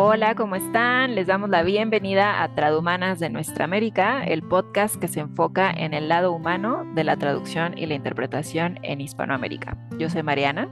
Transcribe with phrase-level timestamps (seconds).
[0.00, 1.16] Hola, ¿cómo están?
[1.16, 5.92] Les damos la bienvenida a Tradumanas de Nuestra América, el podcast que se enfoca en
[5.92, 9.76] el lado humano de la traducción y la interpretación en Hispanoamérica.
[9.98, 10.68] Yo soy Mariana.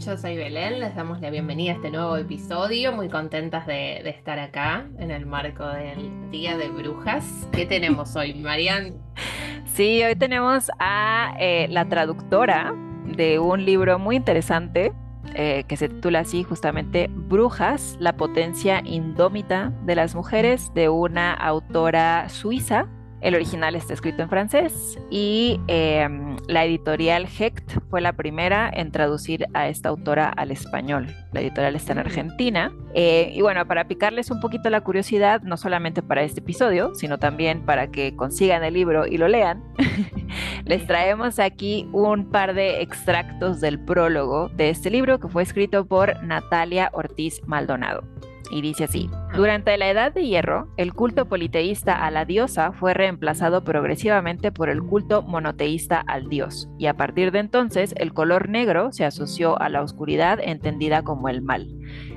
[0.00, 4.40] Yo soy Belén, les damos la bienvenida a este nuevo episodio, muy contentas de, estar
[4.40, 7.48] acá en el marco del Día de Brujas.
[7.52, 8.94] ¿Qué tenemos hoy, Marian?
[9.74, 12.74] Sí, hoy tenemos a eh, la traductora
[13.16, 14.92] de un libro muy interesante
[15.34, 21.32] eh, que se titula así justamente Brujas, la potencia indómita de las mujeres, de una
[21.32, 22.88] autora suiza
[23.24, 28.92] el original está escrito en francés y em, la editorial Hecht fue la primera en
[28.92, 31.06] traducir a esta autora al español.
[31.32, 32.70] La editorial está en Argentina.
[32.92, 37.18] Eh, y bueno, para picarles un poquito la curiosidad, no solamente para este episodio, sino
[37.18, 39.64] también para que consigan el libro y lo lean,
[40.66, 45.86] les traemos aquí un par de extractos del prólogo de este libro que fue escrito
[45.86, 48.04] por Natalia Ortiz Maldonado
[48.50, 52.94] y dice así, durante la Edad de Hierro, el culto politeísta a la diosa fue
[52.94, 58.48] reemplazado progresivamente por el culto monoteísta al dios, y a partir de entonces el color
[58.48, 61.68] negro se asoció a la oscuridad entendida como el mal.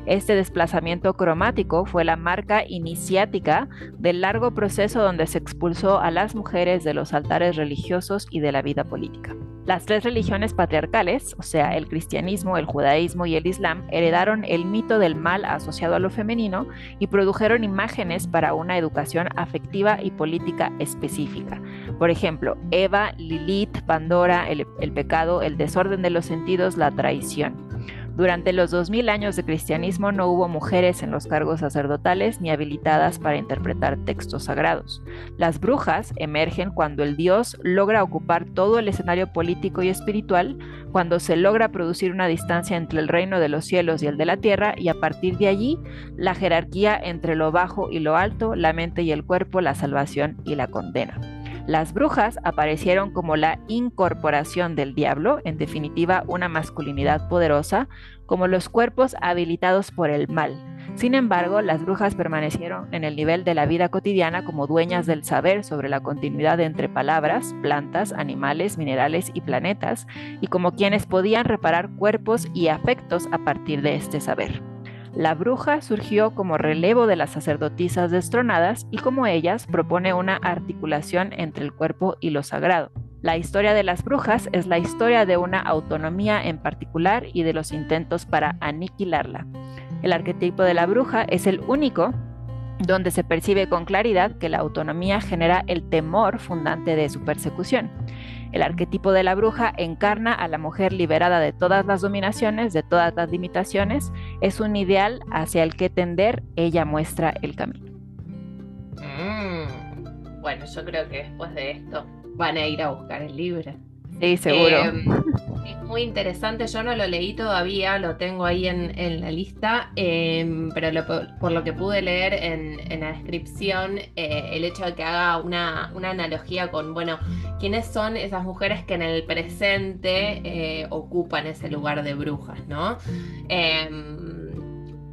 [0.06, 3.68] Este desplazamiento cromático fue la marca iniciática
[3.98, 8.52] del largo proceso donde se expulsó a las mujeres de los altares religiosos y de
[8.52, 9.36] la vida política.
[9.68, 14.64] Las tres religiones patriarcales, o sea, el cristianismo, el judaísmo y el islam, heredaron el
[14.64, 20.12] mito del mal asociado a lo femenino y produjeron imágenes para una educación afectiva y
[20.12, 21.62] política específica.
[22.00, 27.68] Por ejemplo, Eva, Lilith, Pandora, el, el pecado, el desorden de los sentidos, la traición.
[28.18, 33.20] Durante los 2000 años de cristianismo no hubo mujeres en los cargos sacerdotales ni habilitadas
[33.20, 35.04] para interpretar textos sagrados.
[35.38, 40.58] Las brujas emergen cuando el dios logra ocupar todo el escenario político y espiritual,
[40.92, 44.26] cuando se logra producir una distancia entre el reino de los cielos y el de
[44.26, 45.78] la tierra y a partir de allí
[46.16, 50.42] la jerarquía entre lo bajo y lo alto, la mente y el cuerpo, la salvación
[50.44, 51.37] y la condena.
[51.68, 57.90] Las brujas aparecieron como la incorporación del diablo, en definitiva una masculinidad poderosa,
[58.26, 60.56] como los cuerpos habilitados por el mal.
[60.96, 65.26] Sin embargo, las brujas permanecieron en el nivel de la vida cotidiana como dueñas del
[65.26, 70.08] saber sobre la continuidad entre palabras, plantas, animales, minerales y planetas,
[70.40, 74.77] y como quienes podían reparar cuerpos y afectos a partir de este saber.
[75.18, 81.34] La bruja surgió como relevo de las sacerdotisas destronadas y como ellas propone una articulación
[81.36, 82.92] entre el cuerpo y lo sagrado.
[83.24, 87.54] La historia de las brujas es la historia de una autonomía en particular y de
[87.54, 89.48] los intentos para aniquilarla.
[90.04, 92.14] El arquetipo de la bruja es el único
[92.78, 97.90] donde se percibe con claridad que la autonomía genera el temor fundante de su persecución.
[98.52, 102.84] El arquetipo de la bruja encarna a la mujer liberada de todas las dominaciones, de
[102.84, 104.12] todas las limitaciones.
[104.42, 106.44] Es un ideal hacia el que tender.
[106.56, 107.92] Ella muestra el camino.
[108.98, 110.42] Mm.
[110.42, 113.74] Bueno, yo creo que después de esto van a ir a buscar el libro.
[114.20, 114.78] Sí, seguro.
[114.78, 115.06] Em,
[115.66, 120.72] es muy interesante, yo no lo leí todavía, lo tengo ahí en, la lista, em,
[120.74, 120.90] pero
[121.40, 125.92] por lo que pude leer en, la descripción, eh, el hecho de que haga una,
[126.10, 127.20] analogía con, bueno,
[127.60, 132.98] quiénes son esas mujeres que en el presente eh, ocupan ese lugar de brujas, ¿no?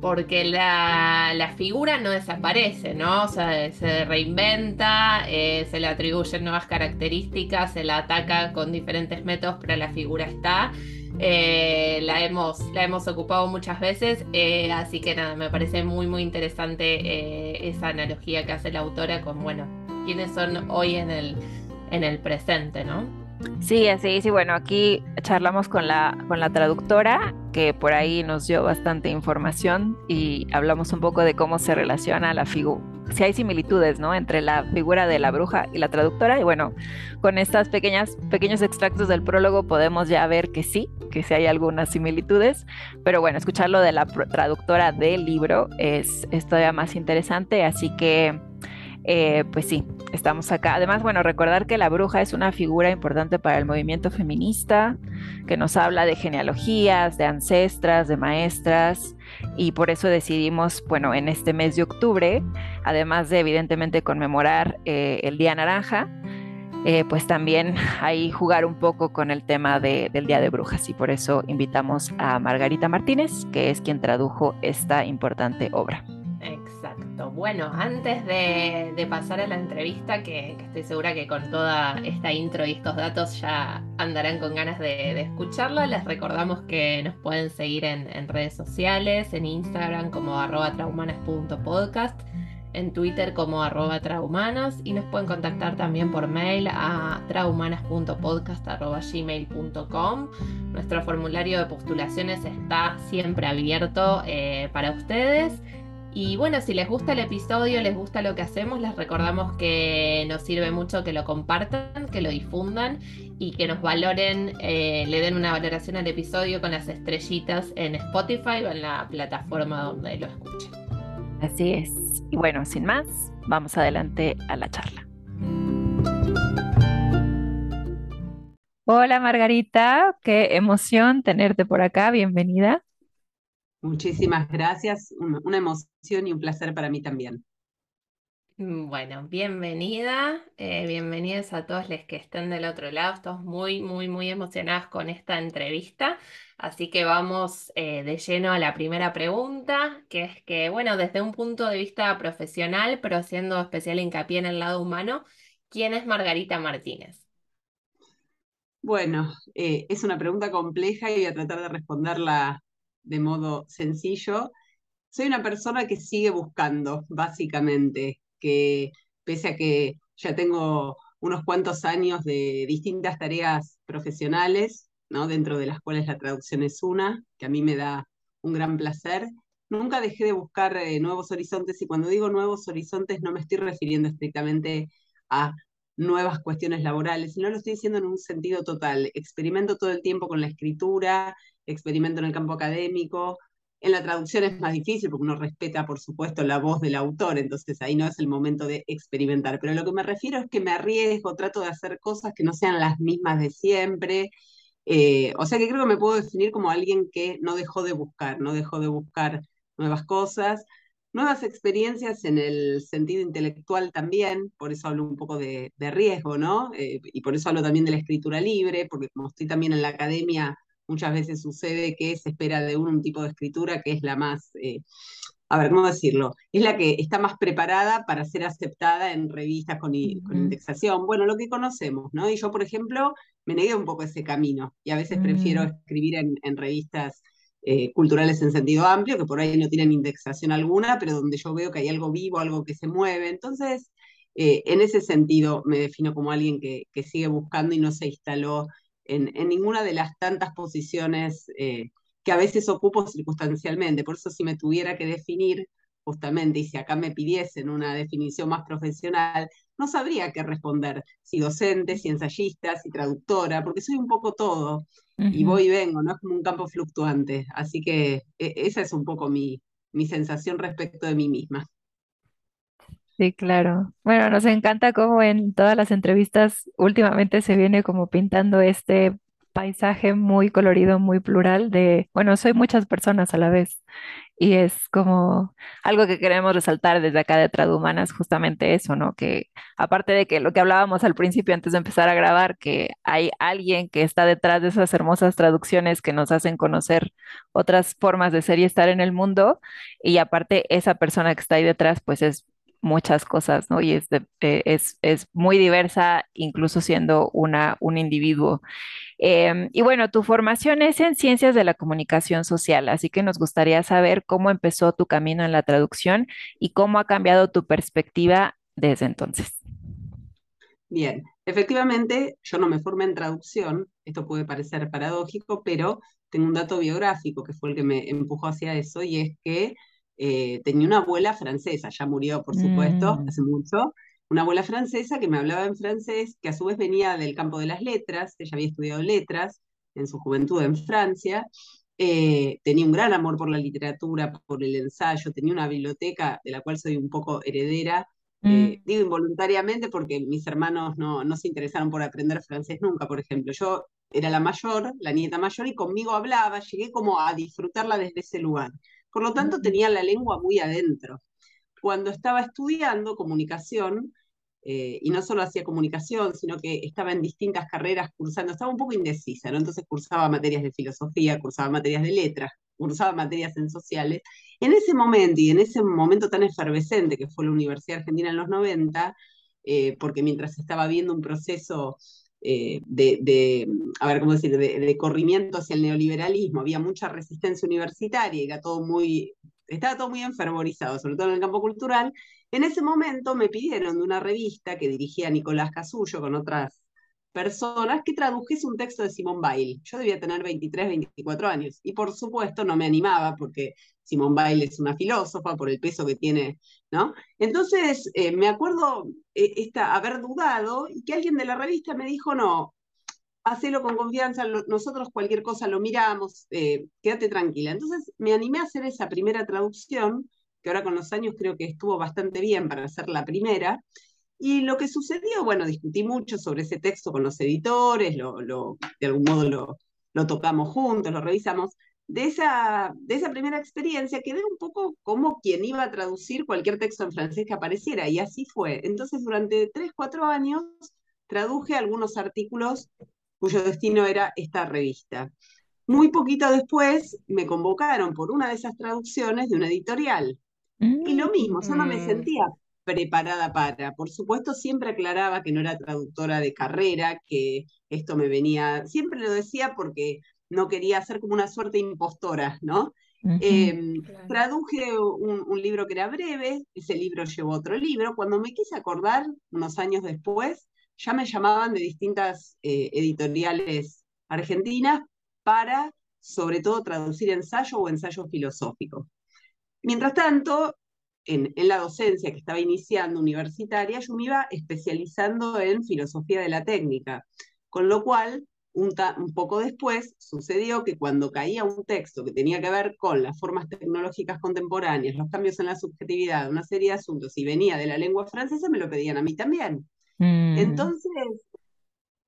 [0.04, 3.24] Porque la, figura no desaparece, ¿no?
[3.24, 9.24] O sea, se reinventa, eh, se le atribuyen nuevas características, se la ataca con diferentes
[9.24, 10.72] métodos, pero la figura está.
[11.18, 16.06] Eh, la, hemos, la hemos ocupado muchas veces, eh, así que nada, me parece muy,
[16.06, 19.66] muy interesante esa analogía que hace la autora con, bueno,
[20.04, 21.34] quiénes son hoy en el,
[21.90, 23.06] en el presente, ¿no?
[23.60, 28.48] Sí, así sí, bueno, aquí charlamos con la, con la traductora, que por ahí nos
[28.48, 33.32] dio bastante información y hablamos un poco de cómo se relaciona la figura, si hay
[33.32, 34.12] similitudes, ¿no?
[34.12, 36.40] Entre la figura de la bruja y la traductora.
[36.40, 36.74] Y bueno,
[37.20, 41.46] con estas pequeñas, pequeños extractos del prólogo podemos ya ver que sí, que sí hay
[41.46, 42.66] algunas similitudes.
[43.04, 47.64] Pero bueno, escucharlo de la traductora del libro es, es todavía más interesante.
[47.64, 48.40] Así que
[49.04, 50.74] eh, pues sí, estamos acá.
[50.74, 54.96] Además, bueno, recordar que la bruja es una figura importante para el movimiento feminista,
[55.46, 59.14] que nos habla de genealogías, de ancestras, de maestras,
[59.56, 62.42] y por eso decidimos, bueno, en este mes de octubre,
[62.84, 66.08] además de evidentemente conmemorar eh, el Día Naranja,
[66.86, 70.94] eh, pues también ahí jugar un poco con el tema del Día de Brujas y
[70.94, 76.04] por eso invitamos a Margarita Martínez, que es quien tradujo esta importante obra.
[77.16, 82.66] Bueno, antes de, pasar a la entrevista, que, estoy segura que con toda esta intro
[82.66, 87.84] y estos datos ya andarán con ganas de, escucharla, les recordamos que nos pueden seguir
[87.84, 92.20] en, redes sociales, en Instagram como arroba traumanas.podcast,
[92.72, 100.28] en Twitter como arroba traumanas y nos pueden contactar también por mail a traumanas.podcast.gmail.com.
[100.72, 105.62] Nuestro formulario de postulaciones está siempre abierto eh, para ustedes.
[106.16, 110.24] Y bueno, si les gusta el episodio, les gusta lo que hacemos, les recordamos que
[110.28, 113.00] nos sirve mucho que lo compartan, que lo difundan
[113.40, 117.96] y que nos valoren, eh, le den una valoración al episodio con las estrellitas en
[117.96, 120.70] Spotify o en la plataforma donde lo escuchen.
[121.42, 121.90] Así es.
[122.30, 125.08] Y bueno, sin más, vamos adelante a la charla.
[128.84, 132.84] Hola Margarita, qué emoción tenerte por acá, bienvenida.
[133.84, 137.44] Muchísimas gracias, una emoción y un placer para mí también.
[138.56, 143.12] Bueno, bienvenida, eh, bienvenidos a todos los que estén del otro lado.
[143.14, 146.18] Estamos muy, muy, muy emocionadas con esta entrevista.
[146.56, 151.20] Así que vamos eh, de lleno a la primera pregunta, que es que, bueno, desde
[151.20, 155.24] un punto de vista profesional, pero haciendo especial hincapié en el lado humano,
[155.68, 157.26] ¿quién es Margarita Martínez?
[158.82, 162.62] Bueno, eh, es una pregunta compleja y voy a tratar de responderla
[163.04, 164.50] de modo sencillo.
[165.10, 168.92] Soy una persona que sigue buscando, básicamente, que
[169.24, 175.26] pese a que ya tengo unos cuantos años de distintas tareas profesionales, ¿no?
[175.28, 178.06] dentro de las cuales la traducción es una, que a mí me da
[178.42, 179.26] un gran placer,
[179.70, 183.58] nunca dejé de buscar eh, nuevos horizontes y cuando digo nuevos horizontes no me estoy
[183.58, 184.88] refiriendo estrictamente
[185.30, 185.52] a
[185.96, 189.10] nuevas cuestiones laborales, sino lo estoy diciendo en un sentido total.
[189.14, 191.36] Experimento todo el tiempo con la escritura,
[191.66, 193.38] experimento en el campo académico.
[193.80, 197.38] En la traducción es más difícil porque uno respeta, por supuesto, la voz del autor,
[197.38, 199.58] entonces ahí no es el momento de experimentar.
[199.60, 202.54] Pero lo que me refiero es que me arriesgo, trato de hacer cosas que no
[202.54, 204.30] sean las mismas de siempre.
[204.86, 207.92] Eh, o sea que creo que me puedo definir como alguien que no dejó de
[207.92, 209.40] buscar, no dejó de buscar
[209.76, 210.64] nuevas cosas,
[211.14, 216.70] nuevas experiencias en el sentido intelectual también, por eso hablo un poco de, riesgo, ¿no?
[216.74, 219.82] Eh, y por eso hablo también de la escritura libre, porque como estoy también en
[219.82, 223.92] la academia, muchas veces sucede que se espera de uno un tipo de escritura que
[223.92, 224.80] es la más, eh,
[225.48, 226.34] a ver, ¿cómo decirlo?
[226.52, 231.06] Es la que está más preparada para ser aceptada en revistas con, indexación.
[231.06, 232.28] Bueno, lo que conocemos, ¿no?
[232.30, 233.14] Y yo, por ejemplo,
[233.46, 235.66] me negué un poco ese camino y a veces prefiero mm.
[235.66, 237.22] escribir en, revistas
[237.62, 241.54] eh, culturales en sentido amplio, que por ahí no tienen indexación alguna, pero donde yo
[241.54, 243.28] veo que hay algo vivo, algo que se mueve.
[243.28, 243.90] Entonces,
[244.34, 248.06] eh, en ese sentido me defino como alguien que, que sigue buscando y no se
[248.06, 248.66] instaló
[249.04, 251.90] en, ninguna de las tantas posiciones eh,
[252.22, 254.04] que a veces ocupo circunstancialmente.
[254.04, 255.68] Por eso si me tuviera que definir
[256.04, 259.48] justamente, y si acá me pidiesen una definición más profesional,
[259.78, 264.86] no sabría qué responder, si docente, si ensayista, si traductora, porque soy un poco todo,
[265.16, 267.46] y voy y vengo, no es como un campo fluctuante.
[267.54, 269.62] Así que e, esa es un poco mi,
[269.92, 271.66] mi sensación respecto de mí misma.
[273.16, 273.92] Sí, claro.
[274.02, 279.16] Bueno, nos encanta cómo en todas las entrevistas últimamente se viene como pintando este
[279.52, 283.80] paisaje muy colorido, muy plural de, bueno, soy muchas personas a la vez.
[284.36, 289.14] Y es como algo que queremos resaltar desde acá de Tradumanas, justamente eso, ¿no?
[289.14, 289.46] Que
[289.76, 293.30] aparte de que lo que hablábamos al principio antes de empezar a grabar, que hay
[293.38, 297.12] alguien que está detrás de esas hermosas traducciones que nos hacen conocer
[297.52, 299.60] otras formas de ser y estar en el mundo,
[300.02, 302.44] y aparte esa persona que está ahí detrás, pues es
[302.84, 303.80] muchas cosas, ¿no?
[303.80, 308.60] Y es, eh, es, es, muy diversa, incluso siendo una, un individuo.
[309.18, 313.38] Em, y bueno, tu formación es en ciencias de la comunicación social, así que nos
[313.38, 316.26] gustaría saber cómo empezó tu camino en la traducción
[316.60, 319.50] y cómo ha cambiado tu perspectiva desde entonces.
[320.90, 326.52] Bien, efectivamente, yo no me formé en traducción, esto puede parecer paradójico, pero tengo un
[326.52, 329.74] dato biográfico que fue el que me empujó hacia eso, y es que
[330.16, 333.28] eh, tenía una abuela francesa, ya murió por supuesto, mm.
[333.28, 333.94] hace mucho,
[334.28, 337.58] una abuela francesa que me hablaba en francés, que a su vez venía del campo
[337.58, 339.60] de las letras, ella había estudiado letras
[339.94, 341.46] en su juventud en Francia,
[341.98, 346.50] eh, tenía un gran amor por la literatura, por el ensayo, tenía una biblioteca de
[346.50, 348.08] la cual soy un poco heredera,
[348.42, 348.84] eh, mm.
[348.84, 353.52] digo involuntariamente porque mis hermanos no, no se interesaron por aprender francés nunca, por ejemplo.
[353.52, 358.20] Yo era la mayor, la nieta mayor, y conmigo hablaba, llegué como a disfrutarla desde
[358.20, 358.70] ese lugar.
[359.14, 361.22] Por lo tanto, tenía la lengua muy adentro.
[361.80, 364.12] Cuando estaba estudiando comunicación,
[364.62, 368.78] eh, y no solo hacía comunicación, sino que estaba en distintas carreras cursando, estaba un
[368.78, 369.58] poco indecisa, ¿no?
[369.58, 374.22] Entonces cursaba materias de filosofía, cursaba materias de letras, cursaba materias en sociales,
[374.60, 378.36] en ese momento y en ese momento tan efervescente que fue la Universidad Argentina en
[378.36, 379.16] los 90,
[379.64, 381.98] eh, porque mientras estaba viendo un proceso
[382.44, 383.66] eh, de,
[384.00, 388.84] a ver, ¿cómo decir?, de, corrimiento hacia el neoliberalismo, había mucha resistencia universitaria, era todo
[388.86, 389.34] muy,
[389.66, 392.12] estaba todo muy enfervorizado, sobre todo en el campo cultural.
[392.50, 396.83] En ese momento me pidieron de una revista que dirigía Nicolás Casullo con otras
[397.34, 399.80] personas que tradujese un texto de Simón Bail.
[399.84, 403.74] Yo debía tener 23, 24 años y por supuesto no me animaba porque
[404.04, 406.60] Simón Bail es una filósofa por el peso que tiene,
[406.92, 407.12] ¿no?
[407.38, 412.06] Entonces eh, me acuerdo eh, esta, haber dudado y que alguien de la revista me
[412.06, 412.72] dijo, no,
[413.42, 417.72] hacelo con confianza, nosotros cualquier cosa lo miramos, eh, quédate tranquila.
[417.72, 420.30] Entonces me animé a hacer esa primera traducción,
[420.62, 423.80] que ahora con los años creo que estuvo bastante bien para hacer la primera,
[424.44, 428.76] y lo que sucedió, bueno, discutí mucho sobre ese texto con los editores, lo, lo,
[429.00, 429.78] de algún modo lo,
[430.12, 431.70] lo tocamos juntos, lo revisamos.
[432.06, 436.78] De esa, de esa primera experiencia quedé un poco como quien iba a traducir cualquier
[436.78, 438.82] texto en francés que apareciera, y así fue.
[438.84, 440.62] Entonces, durante tres, cuatro años,
[441.26, 442.90] traduje algunos artículos
[443.38, 445.32] cuyo destino era esta revista.
[445.86, 450.38] Muy poquito después me convocaron por una de esas traducciones de una editorial.
[450.78, 452.06] Y lo mismo, yo no me mm.
[452.06, 452.44] sentía
[452.84, 453.94] preparada para.
[453.94, 459.20] Por supuesto, siempre aclaraba que no era traductora de carrera, que esto me venía, siempre
[459.20, 462.92] lo decía porque no quería ser como una suerte impostora, ¿no?
[463.40, 468.14] Em, traduje un, libro que era breve, ese libro llevó otro libro.
[468.14, 475.00] Cuando me quise acordar, unos años después, ya me llamaban de distintas eh, editoriales argentinas
[475.42, 479.08] para, sobre todo, traducir ensayo o ensayo filosófico.
[479.82, 480.76] Mientras tanto,
[481.26, 486.64] en, la docencia que estaba iniciando universitaria, yo me iba especializando en filosofía de la
[486.64, 487.24] técnica,
[487.68, 488.92] con lo cual un,
[489.34, 493.68] poco después sucedió que cuando caía un texto que tenía que ver con las formas
[493.68, 497.98] tecnológicas contemporáneas, los cambios en la subjetividad, una serie de asuntos, y venía de la
[497.98, 499.88] lengua francesa, me lo pedían a mí también.
[500.18, 500.58] Mm.
[500.58, 501.12] Entonces,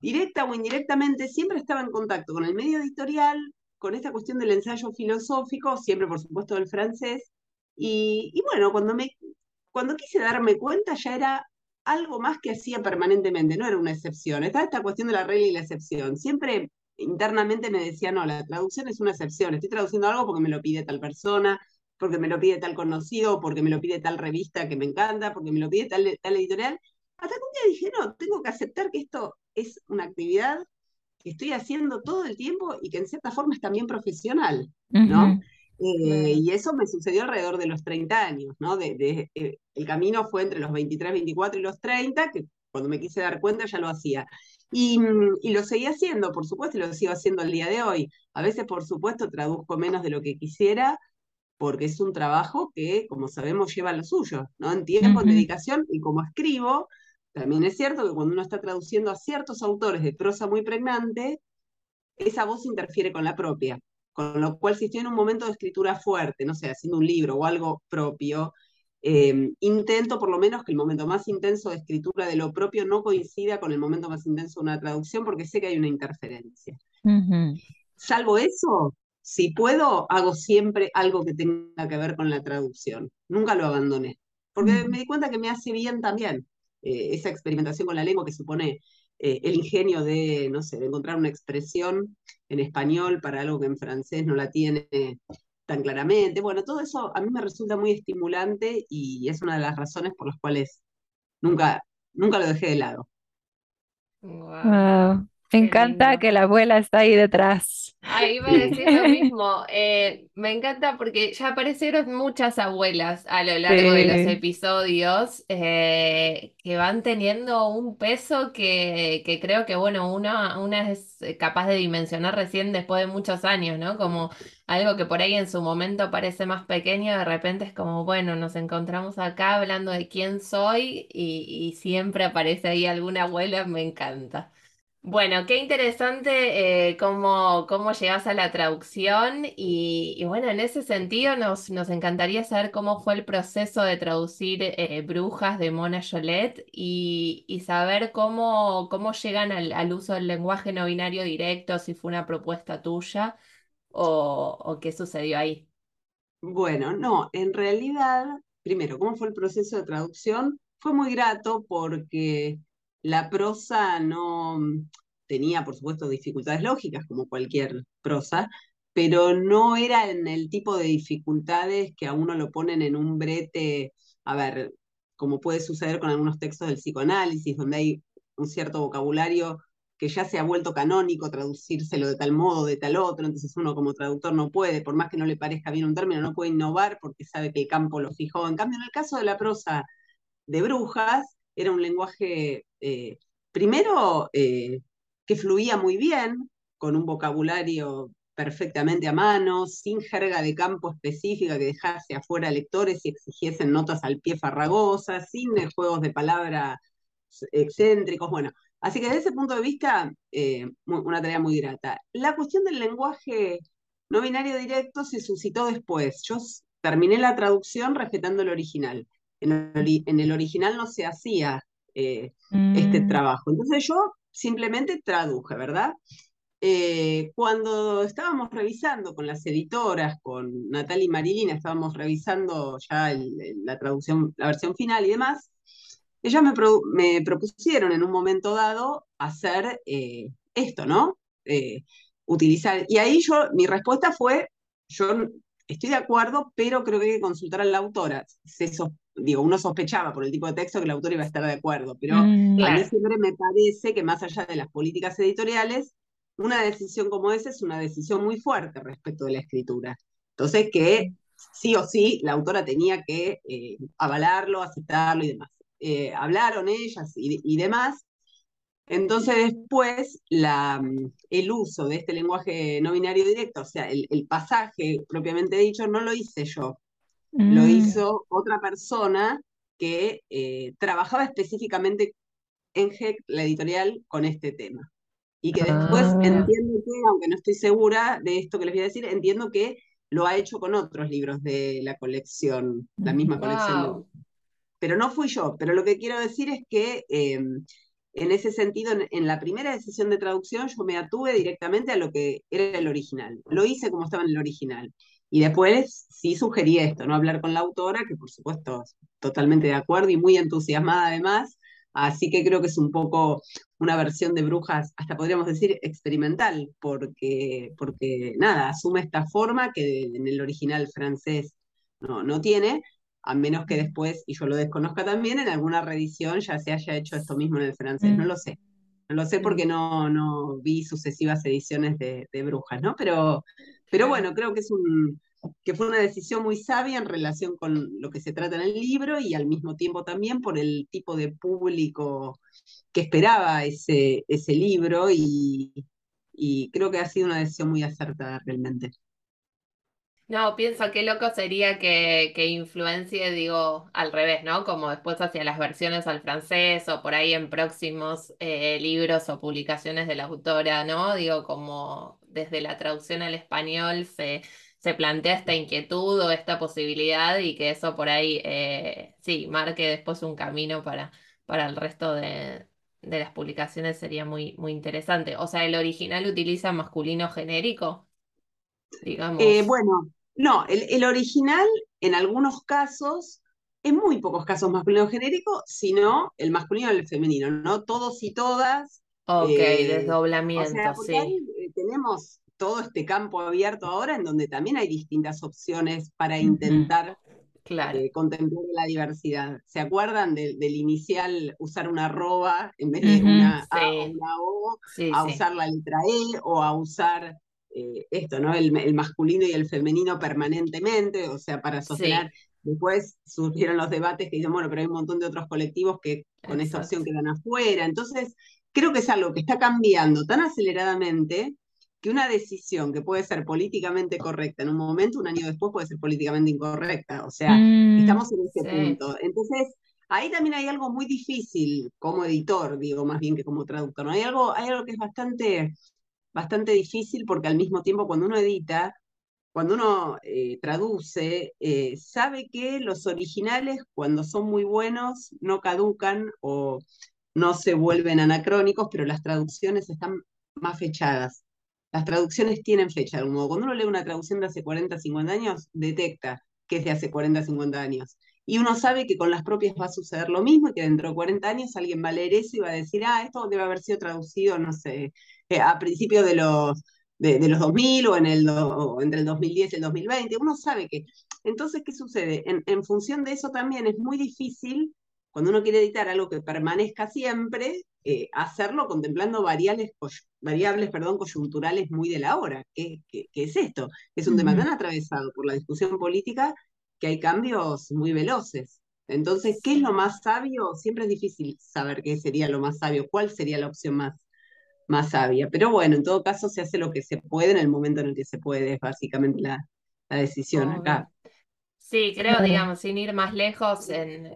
[0.01, 3.37] directa o indirectamente, siempre estaba en contacto con el medio editorial,
[3.79, 7.33] con esta cuestión del ensayo filosófico, siempre por supuesto del francés,
[7.77, 9.11] y, bueno, cuando, me,
[9.71, 11.47] cuando quise darme cuenta ya era
[11.85, 14.45] algo más que hacía permanentemente, no era una excepción.
[14.45, 16.17] Estaba esta cuestión de la regla y la excepción.
[16.17, 19.55] Siempre internamente me decía, no, la traducción es una excepción.
[19.55, 21.61] Estoy traduciendo algo porque me lo pide tal persona,
[21.99, 25.33] porque me lo pide tal conocido, porque me lo pide tal revista que me encanta,
[25.33, 26.79] porque me lo pide tal, tal editorial.
[27.19, 30.59] Hasta que un día dije, no, tengo que aceptar que esto es una actividad
[31.19, 35.41] que estoy haciendo todo el tiempo y que en cierta forma es también profesional, ¿no?
[35.79, 38.77] Eh, y eso me sucedió alrededor de los 30 años, ¿no?
[38.77, 43.01] De, eh, el camino fue entre los 23, 24 y los 30, que cuando me
[43.01, 44.27] quise dar cuenta ya lo hacía.
[44.71, 47.83] Y, mm, y, lo seguí haciendo, por supuesto, y lo sigo haciendo el día de
[47.83, 48.11] hoy.
[48.35, 50.99] A veces, por supuesto, traduzco menos de lo que quisiera,
[51.59, 54.73] porque es un trabajo que, como sabemos, lleva lo suyo, ¿no?
[54.73, 56.89] En tiempo, en dedicación, y como escribo,
[57.33, 61.41] también es cierto que cuando uno está traduciendo a ciertos autores de prosa muy pregnante,
[62.17, 63.79] esa voz interfiere con la propia.
[64.17, 67.07] Con lo cual, si estoy en un momento de escritura fuerte, no sé, haciendo un
[67.07, 68.55] libro o algo propio,
[69.03, 72.87] em, intento por lo menos que el momento más intenso de escritura de lo propio
[72.87, 75.89] no coincida con el momento más intenso de una traducción, porque sé que hay una
[75.89, 76.79] interferencia.
[77.97, 83.11] Salvo eso, si puedo, hago siempre algo que tenga que ver con la traducción.
[83.29, 84.19] Nunca lo abandoné,
[84.55, 86.47] porque me di cuenta que me hace bien también
[86.81, 88.81] eh, esa experimentación con la lengua que supone
[89.19, 92.17] eh, el ingenio de, no sé, de encontrar una expresión
[92.49, 94.89] en español para algo que en francés no la tiene
[95.67, 96.41] tan claramente.
[96.41, 100.13] Bueno, todo eso a mí me resulta muy estimulante y es una de las razones
[100.17, 100.83] por las cuales
[101.43, 101.83] nunca,
[102.15, 103.09] nunca lo dejé de lado.
[104.23, 105.27] Wow.
[105.53, 107.97] Me encanta que la abuela está ahí detrás.
[108.09, 109.65] Ahí iba a decir lo mismo.
[109.69, 116.55] Eh, me encanta porque ya aparecieron muchas abuelas a lo largo de los episodios eh,
[116.63, 121.75] que van teniendo un peso que, que creo que, bueno, una, una es capaz de
[121.77, 123.99] dimensionar recién después de muchos años, ¿no?
[123.99, 124.31] Como
[124.69, 128.37] algo que por ahí en su momento parece más pequeño, de repente es como, bueno,
[128.37, 133.83] nos encontramos acá hablando de quién soy y, y siempre aparece ahí alguna abuela, me
[133.83, 134.53] encanta.
[135.09, 141.37] Bueno, qué interesante eh, cómo, cómo llegas a la traducción y, bueno, en ese sentido
[141.37, 146.67] nos, nos encantaría saber cómo fue el proceso de traducir eh, Brujas de Mona Jolet
[146.73, 152.09] y, y saber cómo, cómo llegan al, uso del lenguaje no binario directo, si fue
[152.09, 153.37] una propuesta tuya
[153.93, 155.69] o, o qué sucedió ahí.
[156.41, 158.27] Bueno, no, en realidad,
[158.65, 160.59] primero, ¿cómo fue el proceso de traducción?
[160.81, 162.59] Fue muy grato porque
[163.03, 164.59] la prosa no
[165.27, 168.49] tenía, por supuesto, dificultades lógicas, como cualquier prosa,
[168.93, 173.19] pero no era en el tipo de dificultades que a uno lo ponen en un
[173.19, 173.93] brete,
[174.25, 174.73] a ver,
[175.17, 178.03] como puede suceder con algunos textos del psicoanálisis, donde hay
[178.37, 179.59] un cierto vocabulario
[179.99, 183.75] que ya se ha vuelto canónico, traducírselo de tal modo, de tal otro, entonces uno
[183.75, 186.51] como traductor no puede, por más que no le parezca bien un término, no puede
[186.51, 188.47] innovar porque sabe que el campo lo fijó.
[188.49, 189.85] En cambio, en el caso de la prosa
[190.47, 191.27] de brujas,
[191.57, 193.19] era un lenguaje, eh,
[193.53, 194.81] primero, eh,
[195.27, 201.59] que fluía muy bien, con un vocabulario perfectamente a mano, sin jerga de campo específica
[201.59, 206.79] que dejase afuera lectores y exigiesen notas al pie farragosas, sin juegos de palabra
[207.53, 212.01] excéntricos, bueno, así que desde ese punto de vista, eh, una tarea muy grata.
[212.13, 213.61] La cuestión del lenguaje
[214.09, 216.23] no binario directo se suscitó después.
[216.25, 216.39] Yo
[216.81, 219.07] terminé la traducción respetando el original.
[219.41, 221.63] En el, original no se hacía
[221.97, 222.33] eh,
[222.75, 223.09] este mm.
[223.09, 223.51] trabajo.
[223.51, 225.95] Entonces yo simplemente traduje, ¿verdad?
[226.61, 233.17] Eh, cuando estábamos revisando con las editoras, con Natalia y Marilina, estábamos revisando ya
[233.65, 235.51] la traducción, la versión final y demás,
[236.23, 241.19] ellas me, propusieron en un momento dado hacer eh, esto, ¿no?
[241.45, 241.85] Eh,
[242.27, 242.85] utilizar.
[242.89, 244.49] Y ahí yo, mi respuesta fue,
[244.89, 245.29] yo
[245.69, 248.27] estoy de acuerdo, pero creo que hay que consultar a la autora.
[249.17, 251.53] Digo, uno sospechaba por el tipo de texto que la autora iba a estar de
[251.53, 255.95] acuerdo, pero mm, a mí siempre me parece que más allá de las políticas editoriales,
[256.37, 259.97] una decisión como esa es una decisión muy fuerte respecto de la escritura.
[260.31, 261.13] Entonces, que
[261.53, 265.51] sí o sí la autora tenía que eh, avalarlo, aceptarlo y demás.
[265.81, 268.05] Eh, hablaron ellas y, demás.
[268.87, 270.81] Entonces después la,
[271.31, 276.01] el uso de este lenguaje no binario directo, o sea, el, pasaje propiamente dicho, no
[276.01, 276.79] lo hice yo,
[277.39, 277.71] lo mm.
[277.71, 279.41] hizo otra persona
[279.79, 282.15] que eh, trabajaba específicamente
[282.75, 284.93] en GEC, la editorial, con este tema
[285.47, 286.19] y que después ah.
[286.23, 289.79] entiendo que, aunque no estoy segura de esto que les voy a decir, entiendo que
[290.11, 294.07] lo ha hecho con otros libros de la colección, la misma colección.
[294.79, 297.65] Pero no fui yo, pero lo que quiero decir es que em,
[298.17, 302.11] en ese sentido, en, la primera decisión de traducción yo me atuve directamente a lo
[302.13, 303.41] que era el original.
[303.47, 304.93] Lo hice como estaba en el original.
[305.31, 308.85] Y después sí sugerí esto, no hablar con la autora, que por supuesto
[309.21, 311.59] totalmente de acuerdo y muy entusiasmada además,
[311.97, 313.43] Así que creo que es un poco
[313.79, 320.03] una versión de brujas, hasta podríamos decir experimental, porque, porque nada, asume esta forma que
[320.05, 321.55] en el original francés
[322.01, 322.83] no, no tiene,
[323.27, 326.97] a menos que después, y yo lo desconozca también, en alguna reedición ya se haya
[326.97, 328.29] hecho esto mismo en el francés, no mm.
[328.29, 328.59] lo sé.
[329.09, 332.95] No lo sé porque no, no vi sucesivas ediciones de, de brujas, ¿no?
[332.97, 333.45] Pero,
[333.91, 335.21] pero bueno, creo que es un,
[335.65, 338.75] que fue una decisión muy sabia en relación con lo que se trata en el
[338.75, 342.39] libro y al mismo tiempo también por el tipo de público
[342.93, 345.73] que esperaba ese, ese libro y,
[346.73, 348.93] creo que ha sido una decisión muy acertada realmente.
[350.29, 354.65] No, pienso qué loco sería que, que influencie, digo, al revés, ¿no?
[354.65, 359.41] Como después hacia las versiones al francés o por ahí en próximos eh, libros o
[359.41, 361.15] publicaciones de la autora, ¿no?
[361.15, 364.43] Digo, como desde la traducción al español se,
[364.79, 369.89] se plantea esta inquietud o esta posibilidad y que eso por ahí, eh, sí, marque
[369.89, 371.13] después un camino para,
[371.45, 372.67] para el resto de,
[373.03, 375.37] las publicaciones sería muy, muy interesante.
[375.37, 378.09] O sea, ¿el original utiliza masculino genérico?
[379.03, 379.41] Digamos.
[379.43, 381.67] Eh, bueno, no, el, original
[382.01, 383.43] en algunos casos,
[383.83, 387.85] en muy pocos casos masculino genérico, sino el masculino y el femenino, ¿no?
[387.85, 389.03] Todos y todas.
[389.27, 391.73] Ok, eh, desdoblamiento, sí.
[391.75, 397.19] tenemos todo este campo abierto ahora en donde también hay distintas opciones para intentar
[397.69, 399.59] eh, contemplar la diversidad.
[399.67, 404.79] ¿Se acuerdan del inicial usar una arroba en vez de una A o una O,
[405.13, 407.37] a usar la letra E o a usar
[407.79, 408.55] eh, esto, ¿no?
[408.55, 412.33] El, masculino y el femenino permanentemente, o sea, para sostener.
[412.63, 416.25] Después surgieron los debates que dicen, bueno, pero hay un montón de otros colectivos que
[416.43, 417.85] con esta opción quedan afuera.
[417.85, 418.35] Entonces,
[418.73, 421.55] creo que es algo que está cambiando tan aceleradamente
[422.01, 425.87] que una decisión que puede ser políticamente correcta en un momento, un año después puede
[425.87, 427.27] ser políticamente incorrecta.
[427.27, 429.17] O sea, mm, estamos en ese punto.
[429.21, 429.75] Entonces,
[430.09, 434.07] ahí también hay algo muy difícil como editor, digo, más bien que como traductor.
[434.07, 434.13] ¿no?
[434.13, 435.75] Hay, algo, hay algo que es bastante,
[436.37, 438.95] bastante difícil porque al mismo tiempo cuando uno edita,
[439.53, 446.31] cuando uno eh, traduce, eh, sabe que los originales, cuando son muy buenos, no caducan
[446.41, 446.81] o
[447.35, 450.23] no se vuelven anacrónicos, pero las traducciones están
[450.55, 451.45] más fechadas
[451.93, 453.49] las traducciones tienen fecha de algún modo.
[453.49, 457.11] Cuando uno lee una traducción de hace 40, 50 años, detecta que es de hace
[457.11, 458.19] 40, 50 años.
[458.47, 461.09] Y uno sabe que con las propias va a suceder lo mismo y que dentro
[461.09, 463.63] de 40 años alguien va a leer eso y va a decir, ah, esto debe
[463.65, 465.13] haber sido traducido, no sé,
[465.49, 466.81] eh, a principios de los,
[467.19, 468.49] de, los 2000 o, en el,
[469.01, 470.37] entre el 2010 y el 2020.
[470.41, 471.05] Uno sabe que...
[471.45, 472.45] Entonces, ¿qué sucede?
[472.47, 474.95] En, función de eso también es muy difícil,
[475.31, 479.93] cuando uno quiere editar algo que permanezca siempre, eh, hacerlo contemplando variables,
[480.41, 482.65] variables perdón, coyunturales muy de la hora.
[482.75, 483.89] ¿Qué, es esto?
[484.15, 486.55] Es un tema tan atravesado por la discusión política
[486.99, 488.81] que hay cambios muy veloces.
[489.09, 490.75] Entonces, ¿qué es lo más sabio?
[490.75, 494.15] Siempre es difícil saber qué sería lo más sabio, cuál sería la opción más,
[494.89, 495.49] más sabia.
[495.51, 498.09] Pero bueno, en todo caso se hace lo que se puede en el momento en
[498.09, 499.59] el que se puede, es básicamente la,
[500.09, 501.11] decisión acá.
[501.89, 504.27] Sí, creo, digamos, sin ir más lejos en,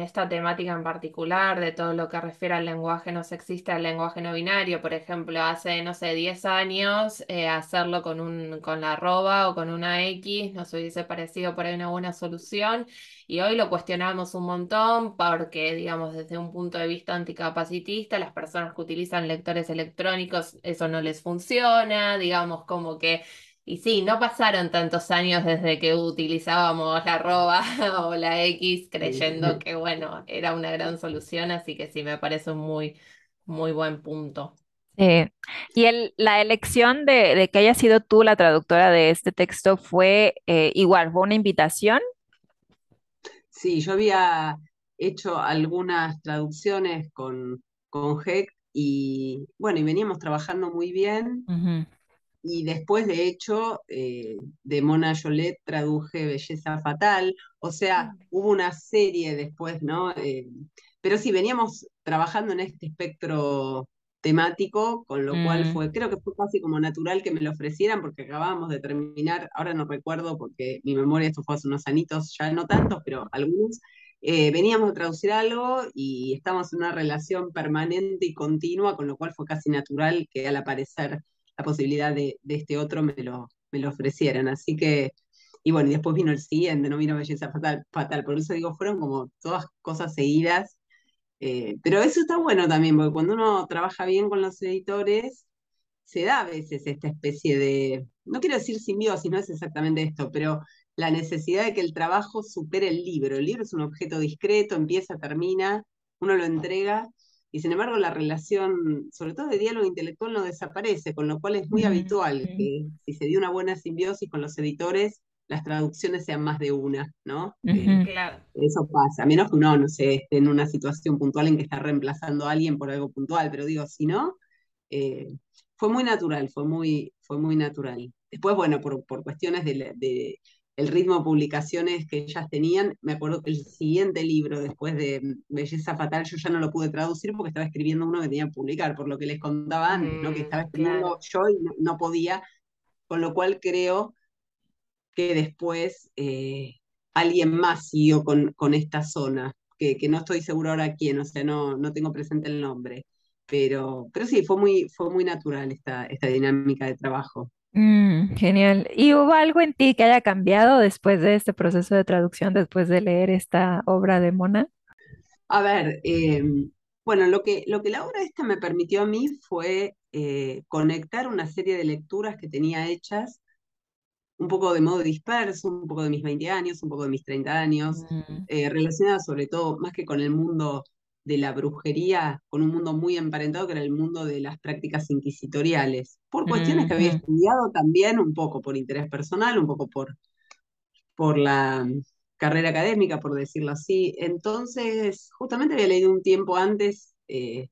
[0.00, 4.22] esta temática en particular, de todo lo que refiere al lenguaje no sexista, al lenguaje
[4.22, 8.94] no binario, por ejemplo, hace, no sé, 10 años, eh, hacerlo con, un, con la
[8.94, 12.86] arroba o con una X nos hubiese parecido por ahí una buena solución,
[13.26, 18.32] y hoy lo cuestionamos un montón porque, digamos, desde un punto de vista anticapacitista, las
[18.32, 23.22] personas que utilizan lectores electrónicos, eso no les funciona, digamos, como que
[23.68, 27.62] y sí, no pasaron tantos años desde que utilizábamos la arroba
[28.06, 32.52] o la X creyendo que, bueno, era una gran solución, así que sí, me parece
[32.52, 32.96] un muy,
[33.44, 34.54] muy buen punto.
[34.96, 35.26] Sí.
[35.74, 40.36] Y el, la elección de, que haya sido tú la traductora de este texto fue
[40.46, 41.98] eh, igual, fue una invitación.
[43.50, 44.58] Sí, yo había
[44.96, 51.44] hecho algunas traducciones con, con HEC y bueno, y veníamos trabajando muy bien
[52.48, 58.18] y después, de hecho, eh, de Mona Jolet traduje Belleza Fatal, o sea, mm.
[58.30, 60.12] hubo una serie después, ¿no?
[60.12, 60.48] Eh,
[61.00, 63.88] pero sí, veníamos trabajando en este espectro
[64.20, 65.72] temático, con lo cual mm.
[65.72, 69.50] fue, creo que fue casi como natural que me lo ofrecieran, porque acabábamos de terminar,
[69.54, 73.26] ahora no recuerdo, porque mi memoria, esto fue hace unos anitos, ya no tantos, pero
[73.32, 73.80] algunos,
[74.20, 79.16] eh, veníamos a traducir algo y estamos en una relación permanente y continua, con lo
[79.16, 81.22] cual fue casi natural que al aparecer
[81.56, 84.48] la posibilidad de, este otro me lo, me lo ofrecieran.
[84.48, 85.12] Así que,
[85.62, 88.24] y bueno, y después vino el siguiente, no vino Belleza Fatal, fatal.
[88.24, 90.76] por eso digo, fueron como todas cosas seguidas.
[91.40, 95.46] Eh, pero eso está bueno también, porque cuando uno trabaja bien con los editores,
[96.04, 100.30] se da a veces esta especie de, no quiero decir simbiosis, no es exactamente esto,
[100.30, 100.60] pero
[100.96, 103.36] la necesidad de que el trabajo supere el libro.
[103.36, 105.82] El libro es un objeto discreto, empieza, termina,
[106.20, 107.08] uno lo entrega,
[107.56, 111.56] y sin embargo la relación, sobre todo de diálogo intelectual, no desaparece, con lo cual
[111.56, 116.26] es muy habitual que si se dio una buena simbiosis con los editores, las traducciones
[116.26, 117.56] sean más de una, ¿no?
[117.62, 118.44] Eh, claro.
[118.52, 121.62] Eso pasa, a menos que uno, no sé, esté en una situación puntual en que
[121.62, 124.36] está reemplazando a alguien por algo puntual, pero digo, si no,
[124.90, 125.26] eh,
[125.76, 128.12] fue muy natural, fue muy, fue muy natural.
[128.30, 130.40] Después, bueno, por, por cuestiones de, de,
[130.76, 132.96] el ritmo de publicaciones que ellas tenían.
[133.00, 136.90] Me acuerdo que el siguiente libro, después de Belleza Fatal, yo ya no lo pude
[136.90, 140.32] traducir porque estaba escribiendo uno que tenía que publicar, por lo que les contaba ¿no?
[140.34, 142.42] que estaba mm, escribiendo yo y no, podía,
[143.06, 144.14] con lo cual creo
[145.14, 146.74] que después eh,
[147.14, 151.24] alguien más siguió con, con esta zona, que, que, no estoy seguro ahora quién, o
[151.24, 153.06] sea, no, no tengo presente el nombre.
[153.46, 157.50] Pero, pero sí, fue muy, fue muy natural esta, esta dinámica de trabajo.
[157.76, 158.88] Mm, genial.
[158.96, 162.88] ¿Y hubo algo en ti que haya cambiado después de este proceso de traducción, después
[162.88, 164.70] de leer esta obra de Mona?
[165.48, 166.42] A ver, eh,
[167.04, 171.28] bueno, lo que, lo que la obra esta me permitió a mí fue eh, conectar
[171.28, 173.42] una serie de lecturas que tenía hechas,
[174.38, 177.24] un poco de modo disperso, un poco de mis 20 años, un poco de mis
[177.24, 178.44] 30 años, mm.
[178.48, 180.82] eh, relacionadas sobre todo más que con el mundo
[181.26, 185.10] de la brujería con un mundo muy emparentado que era el mundo de las prácticas
[185.10, 190.16] inquisitoriales, por cuestiones que había estudiado también, un poco por interés personal, un poco por,
[191.14, 191.86] por la
[192.36, 194.14] carrera académica, por decirlo así.
[194.18, 197.68] Entonces, justamente había leído un tiempo antes eh,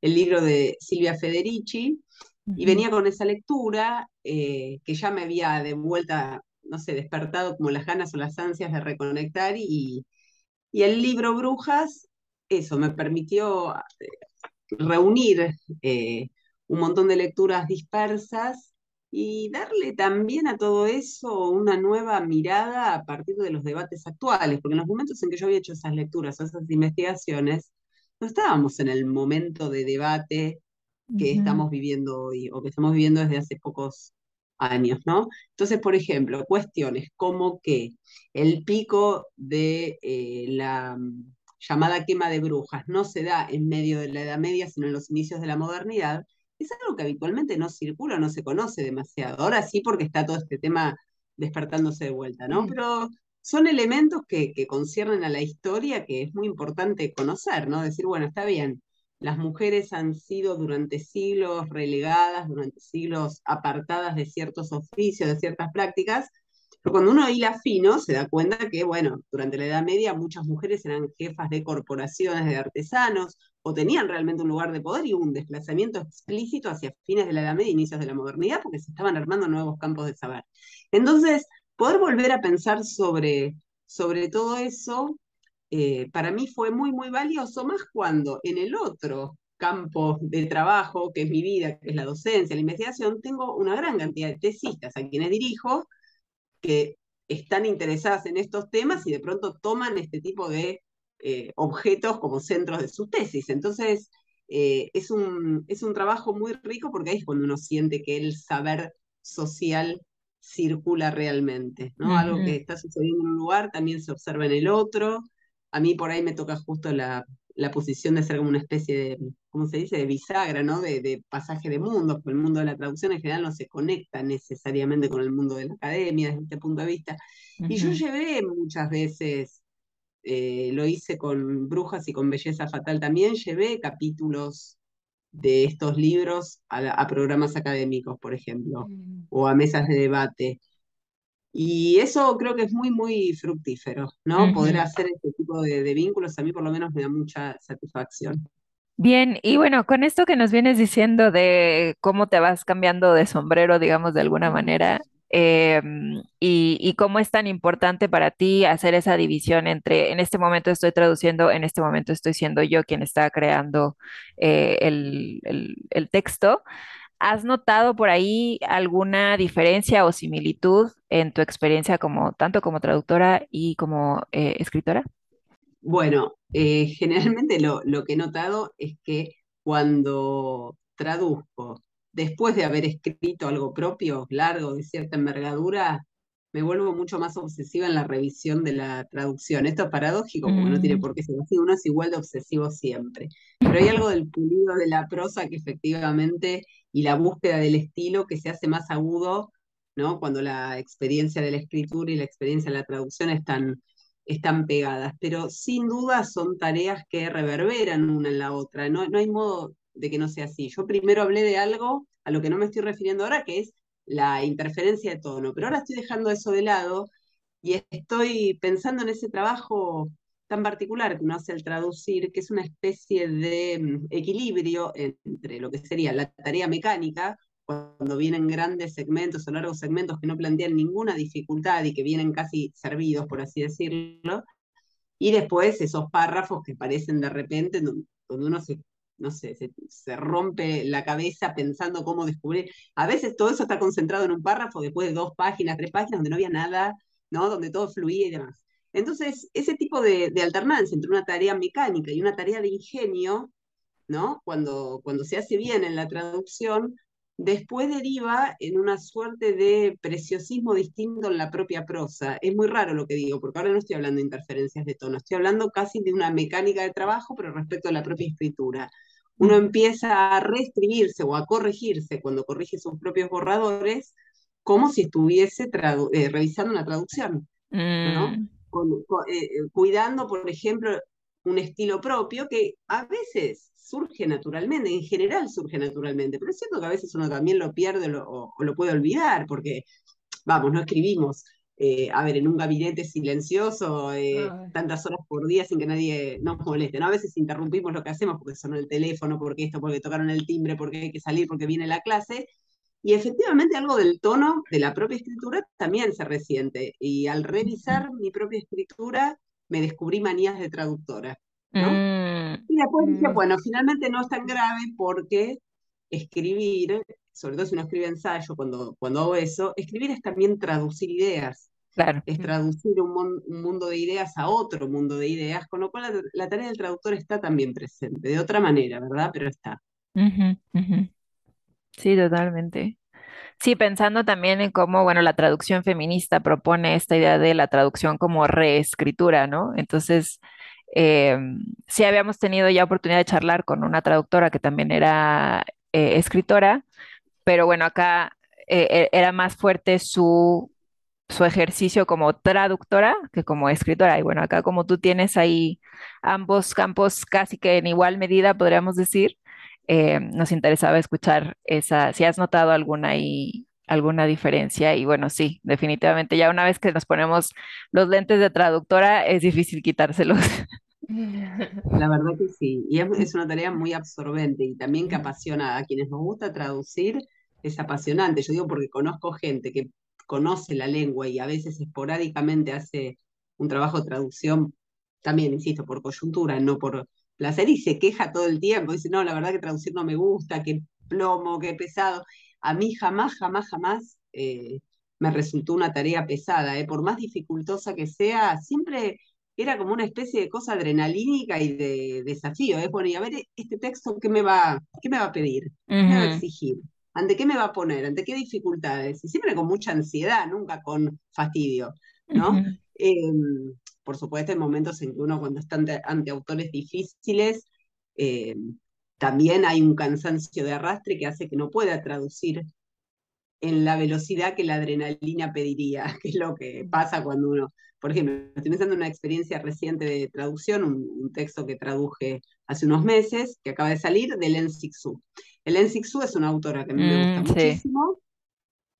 [0.00, 2.00] el libro de Silvia Federici
[2.54, 7.56] y venía con esa lectura eh, que ya me había de vuelta, no sé, despertado
[7.56, 10.04] como las ganas o las ansias de reconectar y,
[10.72, 12.07] y el libro Brujas
[12.48, 14.08] eso me permitió eh,
[14.70, 16.28] reunir eh,
[16.66, 18.74] un montón de lecturas dispersas
[19.10, 24.60] y darle también a todo eso una nueva mirada a partir de los debates actuales,
[24.60, 27.72] porque en los momentos en que yo había hecho esas lecturas, esas investigaciones,
[28.20, 30.60] no estábamos en el momento de debate
[31.18, 34.12] que estamos viviendo hoy o que estamos viviendo desde hace pocos
[34.58, 35.28] años, ¿no?
[35.50, 37.90] Entonces, por ejemplo, cuestiones como que
[38.34, 40.98] el pico de eh, la
[41.58, 44.92] llamada quema de brujas no se da en medio de la Edad Media, sino en
[44.92, 46.24] los inicios de la modernidad,
[46.58, 49.38] es algo que habitualmente no circula, no se conoce demasiado.
[49.38, 50.96] Ahora sí, porque está todo este tema
[51.36, 52.66] despertándose de vuelta, ¿no?
[52.66, 53.08] Pero
[53.40, 57.82] son elementos que, que conciernen a la historia que es muy importante conocer, ¿no?
[57.82, 58.82] Decir, bueno, está bien,
[59.20, 65.70] las mujeres han sido durante siglos relegadas, durante siglos apartadas de ciertos oficios, de ciertas
[65.72, 66.28] prácticas,
[66.82, 70.44] pero cuando uno hila fino se da cuenta que, bueno, durante la Edad Media muchas
[70.46, 75.12] mujeres eran jefas de corporaciones de artesanos o tenían realmente un lugar de poder y
[75.12, 78.90] un desplazamiento explícito hacia fines de la Edad Media, inicios de la modernidad, porque se
[78.90, 80.44] estaban armando nuevos campos de saber.
[80.90, 85.16] Entonces, poder volver a pensar sobre, sobre todo eso
[85.70, 91.12] eh, para mí fue muy, muy valioso, más cuando en el otro campo de trabajo,
[91.12, 94.38] que es mi vida, que es la docencia, la investigación, tengo una gran cantidad de
[94.38, 95.86] tesistas a quienes dirijo
[96.60, 96.96] que
[97.28, 100.82] están interesadas en estos temas y de pronto toman este tipo de
[101.20, 103.48] eh, objetos como centros de sus tesis.
[103.50, 104.10] Entonces,
[104.48, 108.16] eh, es, un, es un trabajo muy rico porque ahí es cuando uno siente que
[108.16, 110.00] el saber social
[110.40, 112.16] circula realmente, ¿no?
[112.16, 115.20] Algo que está sucediendo en un lugar también se observa en el otro,
[115.70, 117.26] a mí por ahí me toca justo la,
[117.72, 119.18] posición de ser como una especie de,
[119.50, 120.80] ¿cómo se dice?, de bisagra, ¿no?
[120.80, 124.22] De, pasaje de mundos, porque el mundo de la traducción en general no se conecta
[124.22, 127.16] necesariamente con el mundo de la academia desde este punto de vista.
[127.58, 129.62] Y yo llevé muchas veces,
[130.22, 134.78] eh, lo hice con Brujas y con Belleza Fatal también, llevé capítulos
[135.32, 139.26] de estos libros a, programas académicos, por ejemplo, mm.
[139.30, 140.60] o a mesas de debate.
[141.52, 144.52] Y eso creo que es muy, muy fructífero, ¿no?
[144.52, 148.46] Poder hacer este tipo de, vínculos a mí por lo menos me da mucha satisfacción.
[148.96, 153.26] Bien, y bueno, con esto que nos vienes diciendo de cómo te vas cambiando de
[153.26, 159.16] sombrero, digamos, de alguna manera, em, y, cómo es tan importante para ti hacer esa
[159.16, 163.30] división entre en este momento estoy traduciendo, en este momento estoy siendo yo quien está
[163.30, 163.96] creando
[164.36, 166.62] eh, el texto.
[167.18, 173.46] ¿Has notado por ahí alguna diferencia o similitud en tu experiencia como tanto como traductora
[173.50, 175.04] y como eh, escritora?
[175.80, 182.84] Bueno, eh, generalmente lo, lo, que he notado es que cuando traduzco, después de haber
[182.84, 186.06] escrito algo propio, largo, de cierta envergadura,
[186.52, 189.66] me vuelvo mucho más obsesiva en la revisión de la traducción.
[189.66, 191.00] Esto es paradójico, porque no tiene mm.
[191.00, 193.28] por qué ser así, uno es igual de obsesivo siempre.
[193.58, 198.26] Pero hay algo del pulido de la prosa que efectivamente, y la búsqueda del estilo
[198.26, 199.52] que se hace más agudo,
[199.96, 200.20] ¿no?
[200.20, 203.82] Cuando la experiencia de la escritura y la experiencia de la traducción están,
[204.24, 205.14] están pegadas.
[205.20, 208.88] Pero sin duda son tareas que reverberan una en la otra.
[208.88, 210.70] No, no hay modo de que no sea así.
[210.70, 213.72] Yo primero hablé de algo a lo que no me estoy refiriendo ahora, que es
[214.08, 217.10] la interferencia de tono, pero ahora estoy dejando eso de lado
[217.62, 220.08] y estoy pensando en ese trabajo
[220.48, 225.60] tan particular que uno hace al traducir, que es una especie de mm, equilibrio entre
[225.60, 230.38] lo que sería la tarea mecánica, cuando vienen grandes segmentos o largos segmentos que no
[230.38, 234.42] plantean ninguna dificultad y que vienen casi servidos, por así decirlo,
[235.18, 238.80] y después esos párrafos que parecen de repente, donde uno se
[239.18, 239.56] no sé,
[239.88, 242.70] se, rompe la cabeza pensando cómo descubrir.
[242.94, 246.18] A veces todo eso está concentrado en un párrafo después de dos páginas, tres páginas,
[246.18, 246.94] donde no había nada,
[247.30, 247.48] ¿no?
[247.50, 248.62] Donde todo fluía y demás.
[248.92, 253.50] Entonces, ese tipo de, alternancia entre una tarea mecánica y una tarea de ingenio,
[254.08, 254.40] ¿no?
[254.44, 256.96] Cuando, cuando se hace bien en la traducción,
[257.38, 262.36] después deriva en una suerte de preciosismo distinto en la propia prosa.
[262.42, 265.16] Es muy raro lo que digo, porque ahora no estoy hablando de interferencias de tono,
[265.18, 268.90] estoy hablando casi de una mecánica de trabajo, pero respecto a la propia escritura
[269.38, 274.14] uno empieza a reescribirse o a corregirse cuando corrige sus propios borradores,
[274.62, 275.70] como si estuviese
[276.12, 278.28] eh, revisando una traducción, ¿no?
[278.28, 278.48] Mm.
[279.28, 280.98] Eh, cuidando, por ejemplo,
[281.44, 286.78] un estilo propio que a veces surge naturalmente, en general surge naturalmente, pero es cierto
[286.78, 289.84] que a veces uno también lo pierde o lo puede olvidar, porque,
[290.44, 291.44] vamos, no escribimos
[291.80, 296.40] eh, a ver, en un gabinete silencioso, eh, tantas horas por día sin que nadie
[296.42, 296.98] nos moleste.
[296.98, 297.06] ¿no?
[297.06, 300.44] A veces interrumpimos lo que hacemos porque sonó el teléfono, porque esto, porque tocaron el
[300.44, 302.48] timbre, porque hay que salir, porque viene la clase.
[303.00, 306.94] Y efectivamente algo del tono de la propia escritura también se resiente.
[306.98, 309.38] Y al revisar mi propia escritura,
[309.68, 311.38] me descubrí manías de traductora.
[311.70, 311.92] ¿no?
[311.92, 312.64] Mm.
[312.68, 313.34] Y después dije, mm.
[313.34, 315.58] bueno, finalmente no es tan grave porque
[316.10, 317.02] escribir
[317.38, 321.67] sobre todo si uno escribe ensayo, cuando, cuando hago eso, escribir es también traducir ideas.
[321.98, 322.22] Claro.
[322.26, 326.48] Es traducir un, mundo de ideas a otro mundo de ideas, con lo cual la,
[326.48, 329.30] tarea del traductor está también presente, de otra manera, ¿verdad?
[329.32, 329.82] Pero está.
[331.96, 332.98] Sí, totalmente.
[333.58, 338.16] Sí, pensando también en cómo, bueno, la traducción feminista propone esta idea de la traducción
[338.16, 339.72] como reescritura, ¿no?
[339.76, 340.38] Entonces,
[340.94, 341.36] eh,
[341.88, 346.84] sí habíamos tenido ya oportunidad de charlar con una traductora que también era eh, escritora
[347.48, 350.70] pero bueno, acá eh, e, era más fuerte su
[351.28, 354.18] su ejercicio como traductora que como escritora.
[354.18, 355.80] Y bueno, acá como tú tienes ahí
[356.22, 359.36] ambos campos casi que en igual medida, podríamos decir,
[359.88, 364.94] eh, nos interesaba escuchar esa, si has notado alguna y alguna diferencia.
[364.96, 367.52] Y bueno, sí, definitivamente ya una vez que nos ponemos
[367.92, 370.38] los lentes de traductora, es difícil quitárselos.
[371.08, 375.84] La verdad que sí, y es, una tarea muy absorbente y también que apasiona a
[375.84, 377.18] quienes nos gusta traducir,
[377.62, 378.42] es apasionante.
[378.42, 379.88] Yo digo porque conozco gente que
[380.28, 383.18] conoce la lengua y a veces esporádicamente hace
[383.56, 384.74] un trabajo de traducción,
[385.22, 389.24] también, insisto, por coyuntura, no por placer, y se queja todo el tiempo, dice, no,
[389.24, 392.24] la verdad que traducir no me gusta, qué plomo, qué pesado.
[392.60, 394.80] A mí jamás, jamás, jamás eh,
[395.18, 396.86] me resultó una tarea pesada, eh.
[396.86, 399.18] por más dificultosa que sea, siempre
[399.56, 402.78] era como una especie de cosa adrenalínica y de desafío.
[402.78, 402.88] ¿eh?
[402.88, 405.64] Bueno, y a ver, este texto, ¿qué me va, qué me va a pedir?
[405.86, 406.76] ¿Qué me va a exigir?
[407.18, 408.06] ¿Ante qué me va a poner?
[408.06, 409.24] ¿Ante qué dificultades?
[409.24, 411.92] Y siempre con mucha ansiedad, nunca con fastidio,
[412.28, 412.64] ¿no?
[412.94, 417.64] Em, por supuesto, en momentos en que uno cuando está ante, autores difíciles,
[418.14, 418.78] em,
[419.18, 422.64] también hay un cansancio de arrastre que hace que no pueda traducir
[423.60, 428.12] en la velocidad que la adrenalina pediría, que es lo que pasa cuando uno, por
[428.12, 433.04] ejemplo, estoy pensando en una experiencia reciente de traducción, un, texto que traduje hace unos
[433.04, 435.20] meses, que acaba de salir, de Len Sixu.
[435.68, 438.20] Helen Sixu es una autora que a mí me gusta mm, muchísimo,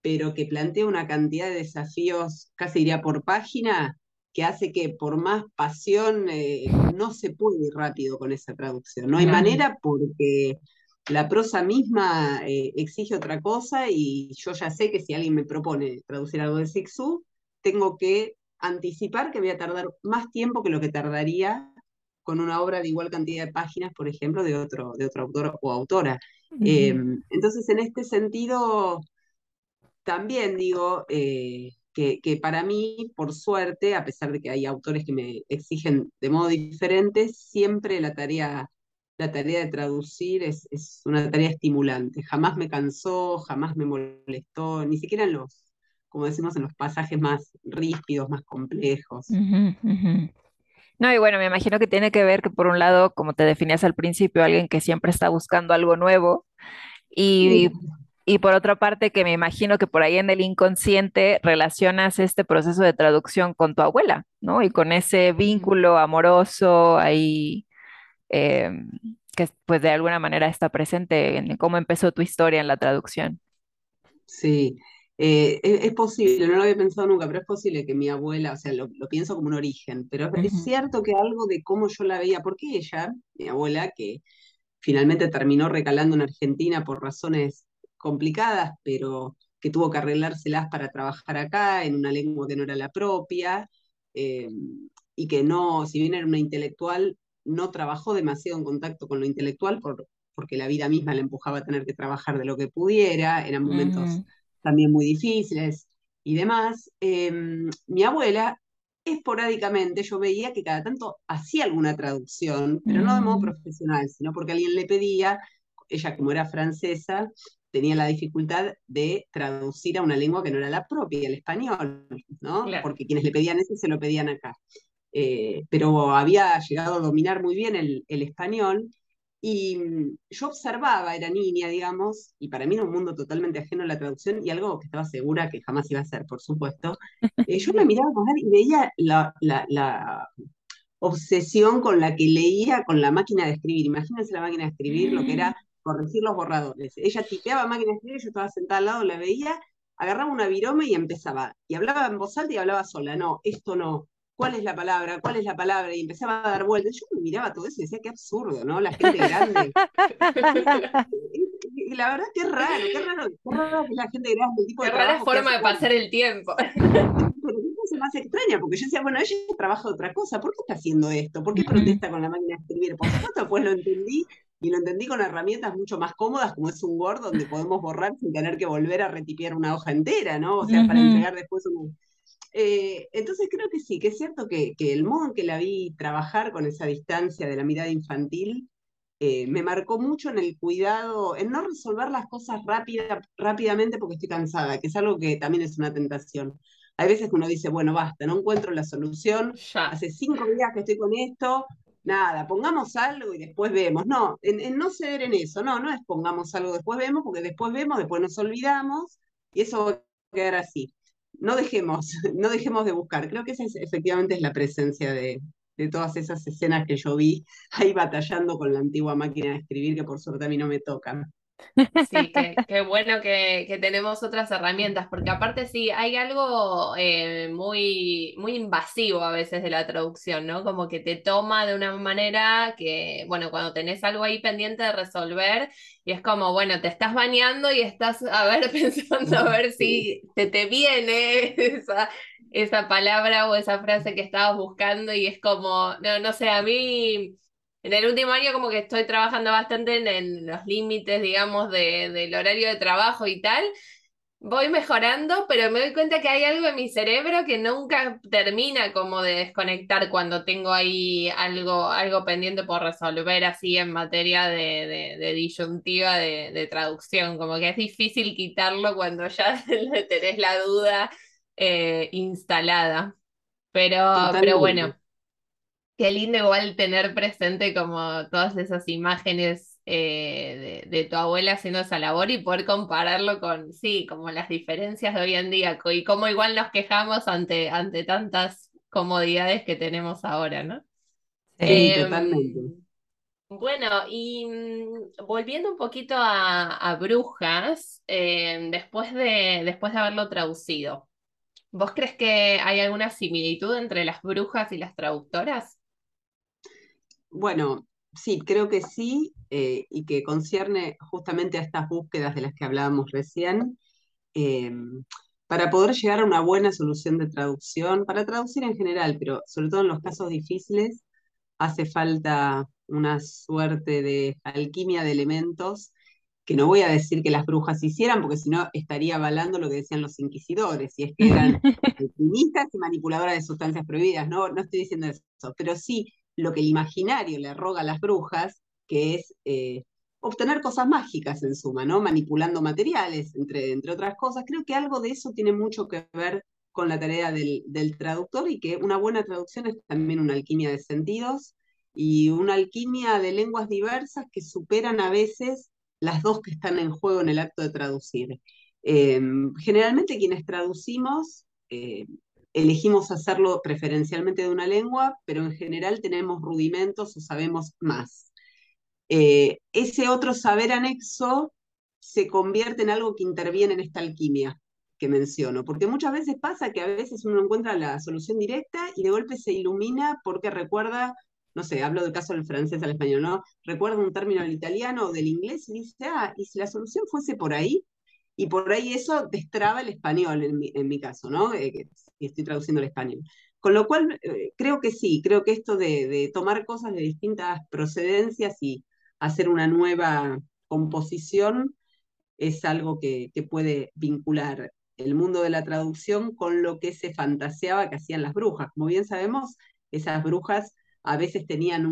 [0.02, 3.96] pero que plantea una cantidad de desafíos, casi diría por página,
[4.34, 9.10] que hace que por más pasión eh, no se puede ir rápido con esa traducción.
[9.10, 10.58] No hay manera porque
[11.08, 15.44] la prosa misma eh, exige otra cosa y yo ya sé que si alguien me
[15.44, 17.24] propone traducir algo de Sixu,
[17.62, 21.72] tengo que anticipar que voy a tardar más tiempo que lo que tardaría
[22.22, 25.58] con una obra de igual cantidad de páginas, por ejemplo, de otro, de otro autor
[25.62, 26.20] o autora.
[26.60, 29.00] Em, entonces, en este sentido,
[30.02, 35.12] también digo eh, que, para mí, por suerte, a pesar de que hay autores que
[35.12, 38.70] me exigen de modo diferente, siempre la tarea,
[39.18, 40.66] la tarea de traducir es,
[41.04, 42.22] una tarea estimulante.
[42.22, 45.72] Jamás me cansó, jamás me molestó, ni siquiera en los,
[46.08, 49.26] como decimos, en los pasajes más rígidos, más complejos.
[50.98, 53.44] No, y bueno, me imagino que tiene que ver que por un lado, como te
[53.44, 56.44] definías al principio, alguien que siempre está buscando algo nuevo
[57.10, 57.70] y,
[58.26, 62.44] y por otra parte que me imagino que por ahí en el inconsciente relacionas este
[62.44, 64.62] proceso de traducción con tu abuela, ¿no?
[64.62, 67.66] Y con ese vínculo amoroso ahí
[68.30, 68.90] em,
[69.36, 73.40] que pues de alguna manera está presente en cómo empezó tu historia en la traducción.
[74.26, 74.78] Sí,
[75.20, 78.56] eh, es, posible, no lo había pensado nunca, pero es posible que mi abuela, o
[78.56, 82.20] sea, lo, pienso como un origen, pero es cierto que algo de cómo yo la
[82.20, 84.22] veía, porque ella, mi abuela, que
[84.80, 91.36] finalmente terminó recalando en Argentina por razones complicadas, pero que tuvo que arreglárselas para trabajar
[91.36, 93.68] acá en una lengua que no era la propia,
[94.14, 94.48] eh,
[95.16, 99.26] y que no, si bien era una intelectual, no trabajó demasiado en contacto con lo
[99.26, 102.68] intelectual por, porque la vida misma le empujaba a tener que trabajar de lo que
[102.68, 104.20] pudiera, eran momentos
[104.62, 105.86] también muy difíciles
[106.24, 108.60] y demás, em, mi abuela
[109.04, 113.42] esporádicamente yo veía que cada tanto hacía alguna traducción, pero no de modo mm.
[113.42, 115.40] profesional, sino porque alguien le pedía,
[115.88, 117.30] ella como era francesa,
[117.70, 122.06] tenía la dificultad de traducir a una lengua que no era la propia, el español,
[122.40, 122.66] ¿no?
[122.82, 124.54] Porque quienes le pedían eso se lo pedían acá.
[125.12, 128.90] Eh, pero había llegado a dominar muy bien el, el español
[129.40, 133.84] y mm, yo observaba, era niña, digamos, y para mí era un mundo totalmente ajeno
[133.84, 136.98] a la traducción y algo que estaba segura que jamás iba a ser, por supuesto.
[137.46, 140.28] Eh, yo la miraba con y veía la, la,
[141.00, 143.86] obsesión con la que leía con la máquina de escribir.
[143.86, 146.94] Imagínense la máquina de escribir, lo que era corregir los borradores.
[146.96, 149.60] Ella tipeaba máquina de escribir, yo estaba sentada al lado, la veía,
[149.96, 151.56] agarraba una virome y empezaba.
[151.68, 153.16] Y hablaba en voz alta y hablaba sola.
[153.16, 155.20] No, esto no, ¿cuál es la palabra?
[155.20, 155.92] ¿Cuál es la palabra?
[155.94, 156.94] Y empezaba a dar vueltas.
[156.94, 158.80] Yo me miraba todo eso y decía, qué absurdo, ¿no?
[158.80, 159.72] La gente grande.
[161.74, 164.84] y la verdad, qué raro, qué raro, qué raro que la gente grande, el tipo
[164.84, 166.54] qué de rara forma de pasar el tiempo.
[166.76, 170.58] Pero es más extraña, porque yo decía, bueno, ella trabaja de otra cosa, ¿por qué
[170.60, 171.42] está haciendo esto?
[171.42, 172.96] ¿Por qué protesta con la máquina de escribir?
[172.96, 174.24] Por supuesto, pues lo entendí,
[174.60, 178.14] y lo entendí con herramientas mucho más cómodas, como es un Word, donde podemos borrar
[178.20, 180.58] sin tener que volver a retipiar una hoja entera, ¿no?
[180.58, 181.96] O sea, para entregar después un
[182.52, 185.94] eh, entonces creo que sí, que es cierto que, el modo en que la vi
[185.96, 188.68] trabajar con esa distancia de la mirada infantil
[189.20, 194.14] eh, me marcó mucho en el cuidado, en no resolver las cosas rápida, rápidamente porque
[194.14, 196.58] estoy cansada, que es algo que también es una tentación.
[196.96, 200.80] Hay veces que uno dice, bueno, basta, no encuentro la solución, hace cinco días que
[200.80, 201.66] estoy con esto,
[202.04, 204.06] nada, pongamos algo y después vemos.
[204.06, 207.72] No, en, no ceder en eso, no, no es pongamos algo, después vemos, porque después
[207.72, 209.18] vemos, después nos olvidamos
[209.52, 210.02] y eso va a
[210.32, 210.92] quedar así
[211.38, 213.28] no dejemos, no dejemos de buscar.
[213.28, 215.40] Creo que esa es, efectivamente es la presencia de,
[215.76, 219.94] de todas esas escenas que yo vi ahí batallando con la antigua máquina de escribir,
[219.94, 221.24] que por suerte a mí no me tocan.
[222.10, 222.32] Sí,
[222.66, 229.22] qué, bueno que, tenemos otras herramientas, porque aparte sí, hay algo eh, muy, muy invasivo
[229.22, 230.64] a veces de la traducción, ¿no?
[230.64, 234.92] Como que te toma de una manera que, bueno, cuando tenés algo ahí pendiente de
[234.92, 235.70] resolver,
[236.04, 240.22] y es como, bueno, te estás bañando y estás, a ver, pensando a ver si
[240.34, 242.10] te, te viene esa,
[242.50, 246.62] esa palabra o esa frase que estabas buscando, y es como, no, no sé, a
[246.62, 247.36] mí
[247.88, 252.34] en el último año como que estoy trabajando bastante en, los límites, digamos, de, del
[252.34, 253.64] horario de trabajo y tal.
[254.40, 258.92] Voy mejorando, pero me doy cuenta que hay algo en mi cerebro que nunca termina
[258.92, 265.16] como de desconectar cuando tengo ahí algo, algo pendiente por resolver así en materia de,
[265.18, 267.38] de, disyuntiva de, traducción.
[267.38, 269.64] Como que es difícil quitarlo cuando ya
[270.08, 271.10] tenés la duda
[271.56, 273.16] eh, instalada.
[273.72, 274.94] Pero, pero bueno,
[275.98, 281.98] Qué lindo igual tener presente como todas esas imágenes eh, de, tu abuela haciendo esa
[281.98, 286.28] labor y poder compararlo con, sí, como las diferencias de hoy en día y cómo
[286.28, 290.84] igual nos quejamos ante, ante tantas comodidades que tenemos ahora, ¿no?
[291.58, 292.60] Sí, em, totalmente.
[293.48, 301.08] Bueno, y mm, volviendo un poquito a, Brujas, em, después de, después de haberlo traducido,
[301.72, 305.77] ¿vos crees que hay alguna similitud entre las brujas y las traductoras?
[307.30, 312.54] Bueno, sí, creo que sí, eh, y que concierne justamente a estas búsquedas de las
[312.54, 313.78] que hablábamos recién,
[314.34, 314.72] eh,
[315.46, 319.68] para poder llegar a una buena solución de traducción, para traducir en general, pero sobre
[319.70, 321.04] todo en los casos difíciles,
[321.58, 325.92] hace falta una suerte de alquimia de elementos
[326.44, 329.68] que no voy a decir que las brujas hicieran, porque si no estaría avalando lo
[329.68, 331.60] que decían los inquisidores, y es que eran
[331.98, 335.22] alquimistas y manipuladoras de sustancias prohibidas, no, no estoy diciendo eso,
[335.58, 336.06] pero sí
[336.38, 339.82] lo que el imaginario le roga a las brujas, que es eh,
[340.20, 342.00] obtener cosas mágicas en suma, ¿no?
[342.00, 344.44] Manipulando materiales, entre, entre otras cosas.
[344.46, 348.60] Creo que algo de eso tiene mucho que ver con la tarea del, traductor y
[348.60, 351.56] que una buena traducción es también una alquimia de sentidos
[351.92, 356.90] y una alquimia de lenguas diversas que superan a veces las dos que están en
[356.92, 358.40] juego en el acto de traducir.
[358.82, 362.06] Em, generalmente quienes traducimos eh,
[362.52, 368.32] elegimos hacerlo preferencialmente de una lengua, pero en general tenemos rudimentos o sabemos más.
[369.08, 371.52] Eh, ese otro saber anexo
[371.98, 374.60] se convierte en algo que interviene en esta alquimia
[374.98, 379.02] que menciono, porque muchas veces pasa que a veces uno encuentra la solución directa y
[379.04, 381.14] de golpe se ilumina porque recuerda,
[381.54, 383.42] no sé, hablo del caso del francés al español, ¿no?
[383.64, 387.04] Recuerda un término del italiano o del inglés y dice, ah, y si la solución
[387.10, 387.84] fuese por ahí,
[388.38, 391.52] y por ahí eso destraba el español en mi, en mi caso, ¿no?
[391.54, 391.88] Eh,
[392.20, 393.20] estoy traduciendo el español.
[393.60, 397.60] Con lo cual, eh, creo que sí, creo que esto de, tomar cosas de distintas
[397.70, 398.84] procedencias y
[399.18, 401.74] hacer una nueva composición
[402.38, 407.14] es algo que, que, puede vincular el mundo de la traducción con lo que se
[407.14, 408.68] fantaseaba que hacían las brujas.
[408.74, 409.56] Como bien sabemos,
[409.90, 411.86] esas brujas a veces tenían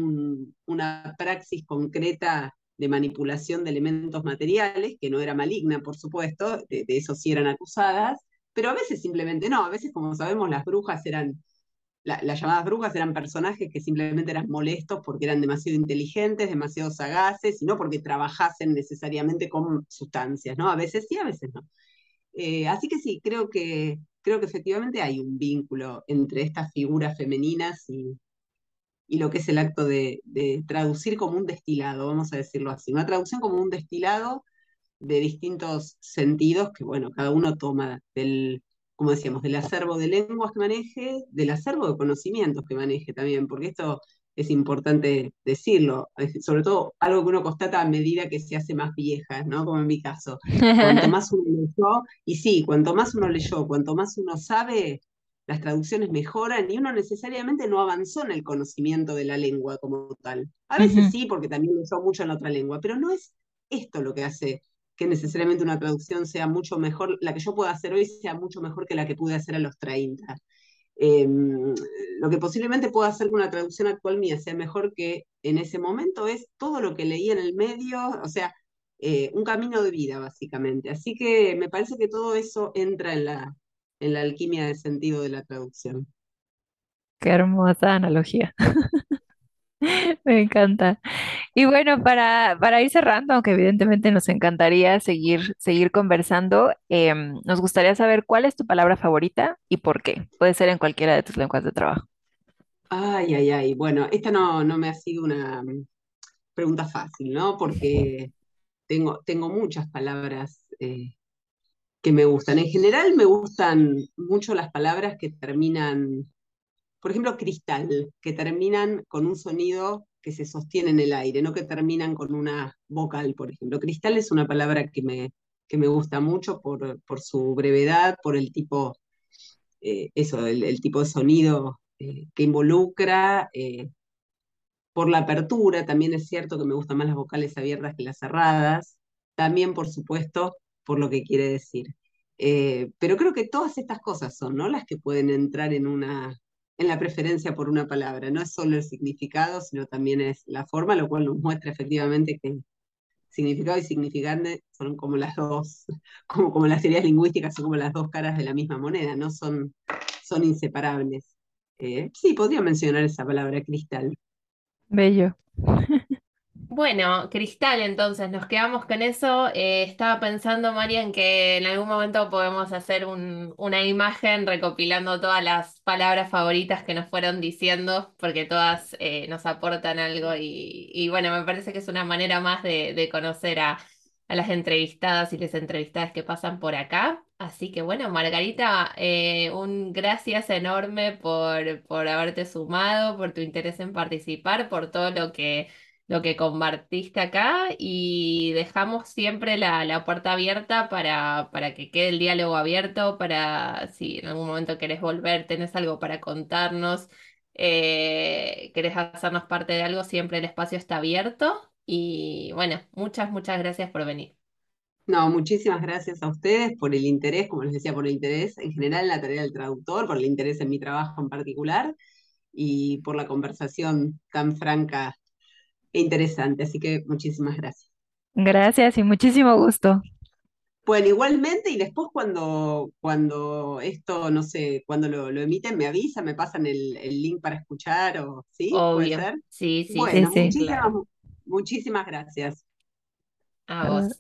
[0.67, 6.85] una praxis concreta de manipulación de elementos materiales, que no era maligna, por supuesto, de,
[6.89, 8.21] eso sí eran acusadas,
[8.53, 11.43] pero a veces simplemente no, a veces como sabemos las brujas eran,
[12.05, 17.63] las llamadas brujas eran personajes que simplemente eran molestos porque eran demasiado inteligentes, demasiado sagaces,
[17.63, 20.71] y no porque trabajasen necesariamente con sustancias, ¿no?
[20.71, 21.69] A veces sí, a veces no.
[22.35, 27.17] Eh, así que sí, creo que, creo que efectivamente hay un vínculo entre estas figuras
[27.17, 28.17] femeninas y,
[29.09, 30.21] y lo que es el acto de,
[30.67, 34.45] traducir como un destilado, vamos a decirlo así, una traducción como un destilado
[34.99, 38.63] de distintos sentidos que, bueno, cada uno toma del,
[38.97, 43.47] como decíamos, del acervo de lenguas que maneje, del acervo de conocimientos que maneje también,
[43.47, 44.01] porque esto
[44.37, 46.09] es importante decirlo,
[46.41, 49.65] sobre todo algo que uno constata a medida que se hace más vieja, ¿no?
[49.65, 50.39] Como en mi caso.
[50.61, 55.01] Cuanto más uno leyó, y sí, cuanto más uno leyó, cuanto más uno sabe,
[55.47, 60.15] las traducciones mejoran y uno necesariamente no avanzó en el conocimiento de la lengua como
[60.23, 60.51] tal.
[60.69, 63.33] A veces sí, porque también lo usó mucho en otra lengua, pero no es
[63.71, 64.63] esto lo que hace
[64.97, 68.61] que necesariamente una traducción sea mucho mejor, la que yo pueda hacer hoy sea mucho
[68.61, 70.37] mejor que la que pude hacer a los 30.
[70.97, 71.75] Em,
[72.21, 75.79] lo que posiblemente pueda hacer que una traducción actual mía sea mejor que en ese
[75.79, 78.55] momento es todo lo que leí en el medio, o sea,
[78.99, 80.91] eh, un camino de vida básicamente.
[80.91, 83.57] Así que me parece que todo eso entra en la,
[84.01, 86.07] en la alquimia de sentido de la traducción.
[87.21, 88.55] Qué hermosa analogía.
[90.25, 91.01] Me encanta.
[91.55, 97.61] Y bueno, para, para ir cerrando, aunque evidentemente nos encantaría seguir, seguir conversando, em, nos
[97.61, 100.29] gustaría saber cuál es tu palabra favorita y por qué.
[100.39, 102.09] Puede ser en cualquiera de tus lenguas de trabajo.
[102.89, 103.75] Ay, ay, ay.
[103.75, 105.87] Bueno, esta no, no me ha sido una mm,
[106.55, 107.57] pregunta fácil, ¿no?
[107.59, 108.33] Porque
[108.87, 111.15] tengo, tengo muchas palabras eh,
[112.07, 112.61] que me gustan.
[112.61, 116.33] En general me gustan mucho las palabras que terminan,
[117.01, 121.53] por ejemplo, cristal, que terminan con un sonido que se sostiene en el aire, no
[121.53, 123.81] que terminan con una vocal, por ejemplo.
[123.81, 125.33] Cristal es una palabra que me,
[125.67, 128.97] que me gusta mucho por, por su brevedad, por el tipo,
[129.81, 133.89] eh, eso, el, tipo de sonido eh, que involucra, eh,
[134.93, 138.19] por la apertura, también es cierto que me gustan más las vocales abiertas que las
[138.19, 138.97] cerradas,
[139.35, 140.55] también, por supuesto,
[140.87, 141.89] por lo que quiere decir.
[142.99, 144.69] pero creo que todas estas cosas son, ¿no?
[144.69, 146.39] Las que pueden entrar en una,
[146.79, 148.31] en la preferencia por una palabra.
[148.31, 152.39] No es solo el significado, sino también es la forma, lo cual nos muestra efectivamente
[152.43, 152.59] que
[153.31, 155.85] significado y significante son como las dos,
[156.27, 159.31] como, como las teorías lingüísticas son como las dos caras de la misma moneda, no
[159.31, 159.75] son,
[160.23, 161.37] son inseparables.
[161.79, 164.17] Eh, sí, podría mencionar esa palabra, cristal.
[164.89, 165.37] Bello.
[166.77, 169.49] Bueno, Cristal, entonces nos quedamos con eso.
[169.55, 175.43] Eh, estaba pensando, María, en que en algún momento podemos hacer una imagen recopilando todas
[175.43, 181.31] las palabras favoritas que nos fueron diciendo, porque todas eh, nos aportan algo y, bueno,
[181.33, 183.79] me parece que es una manera más de, conocer a,
[184.29, 187.25] las entrevistadas y las entrevistadas que pasan por acá.
[187.39, 193.81] Así que bueno, Margarita, eh, un gracias enorme por, por haberte sumado, por tu interés
[193.81, 195.69] en participar, por todo lo que
[196.09, 202.19] lo que compartiste acá y dejamos siempre la, puerta abierta para, para, que quede el
[202.19, 207.09] diálogo abierto, para si en algún momento querés volver, tenés algo para contarnos,
[207.55, 213.59] eh, querés hacernos parte de algo, siempre el espacio está abierto y bueno, muchas, muchas
[213.59, 214.37] gracias por venir.
[215.07, 218.73] No, muchísimas gracias a ustedes por el interés, como les decía, por el interés en
[218.73, 221.95] general en la tarea del traductor, por el interés en mi trabajo en particular
[222.53, 225.17] y por la conversación tan franca
[225.93, 226.65] interesante.
[226.65, 227.91] Así que muchísimas gracias.
[228.35, 230.03] Gracias y muchísimo gusto.
[230.85, 236.37] Bueno, igualmente, y después cuando, cuando esto, no sé, cuando lo, emiten, me avisan, me
[236.37, 238.71] pasan el, link para escuchar, o ¿sí?
[238.73, 239.19] Obvio.
[239.49, 239.99] Sí, sí.
[239.99, 240.93] Bueno, Muchísimas,
[241.45, 242.65] muchísimas gracias.
[243.67, 244.17] A vos.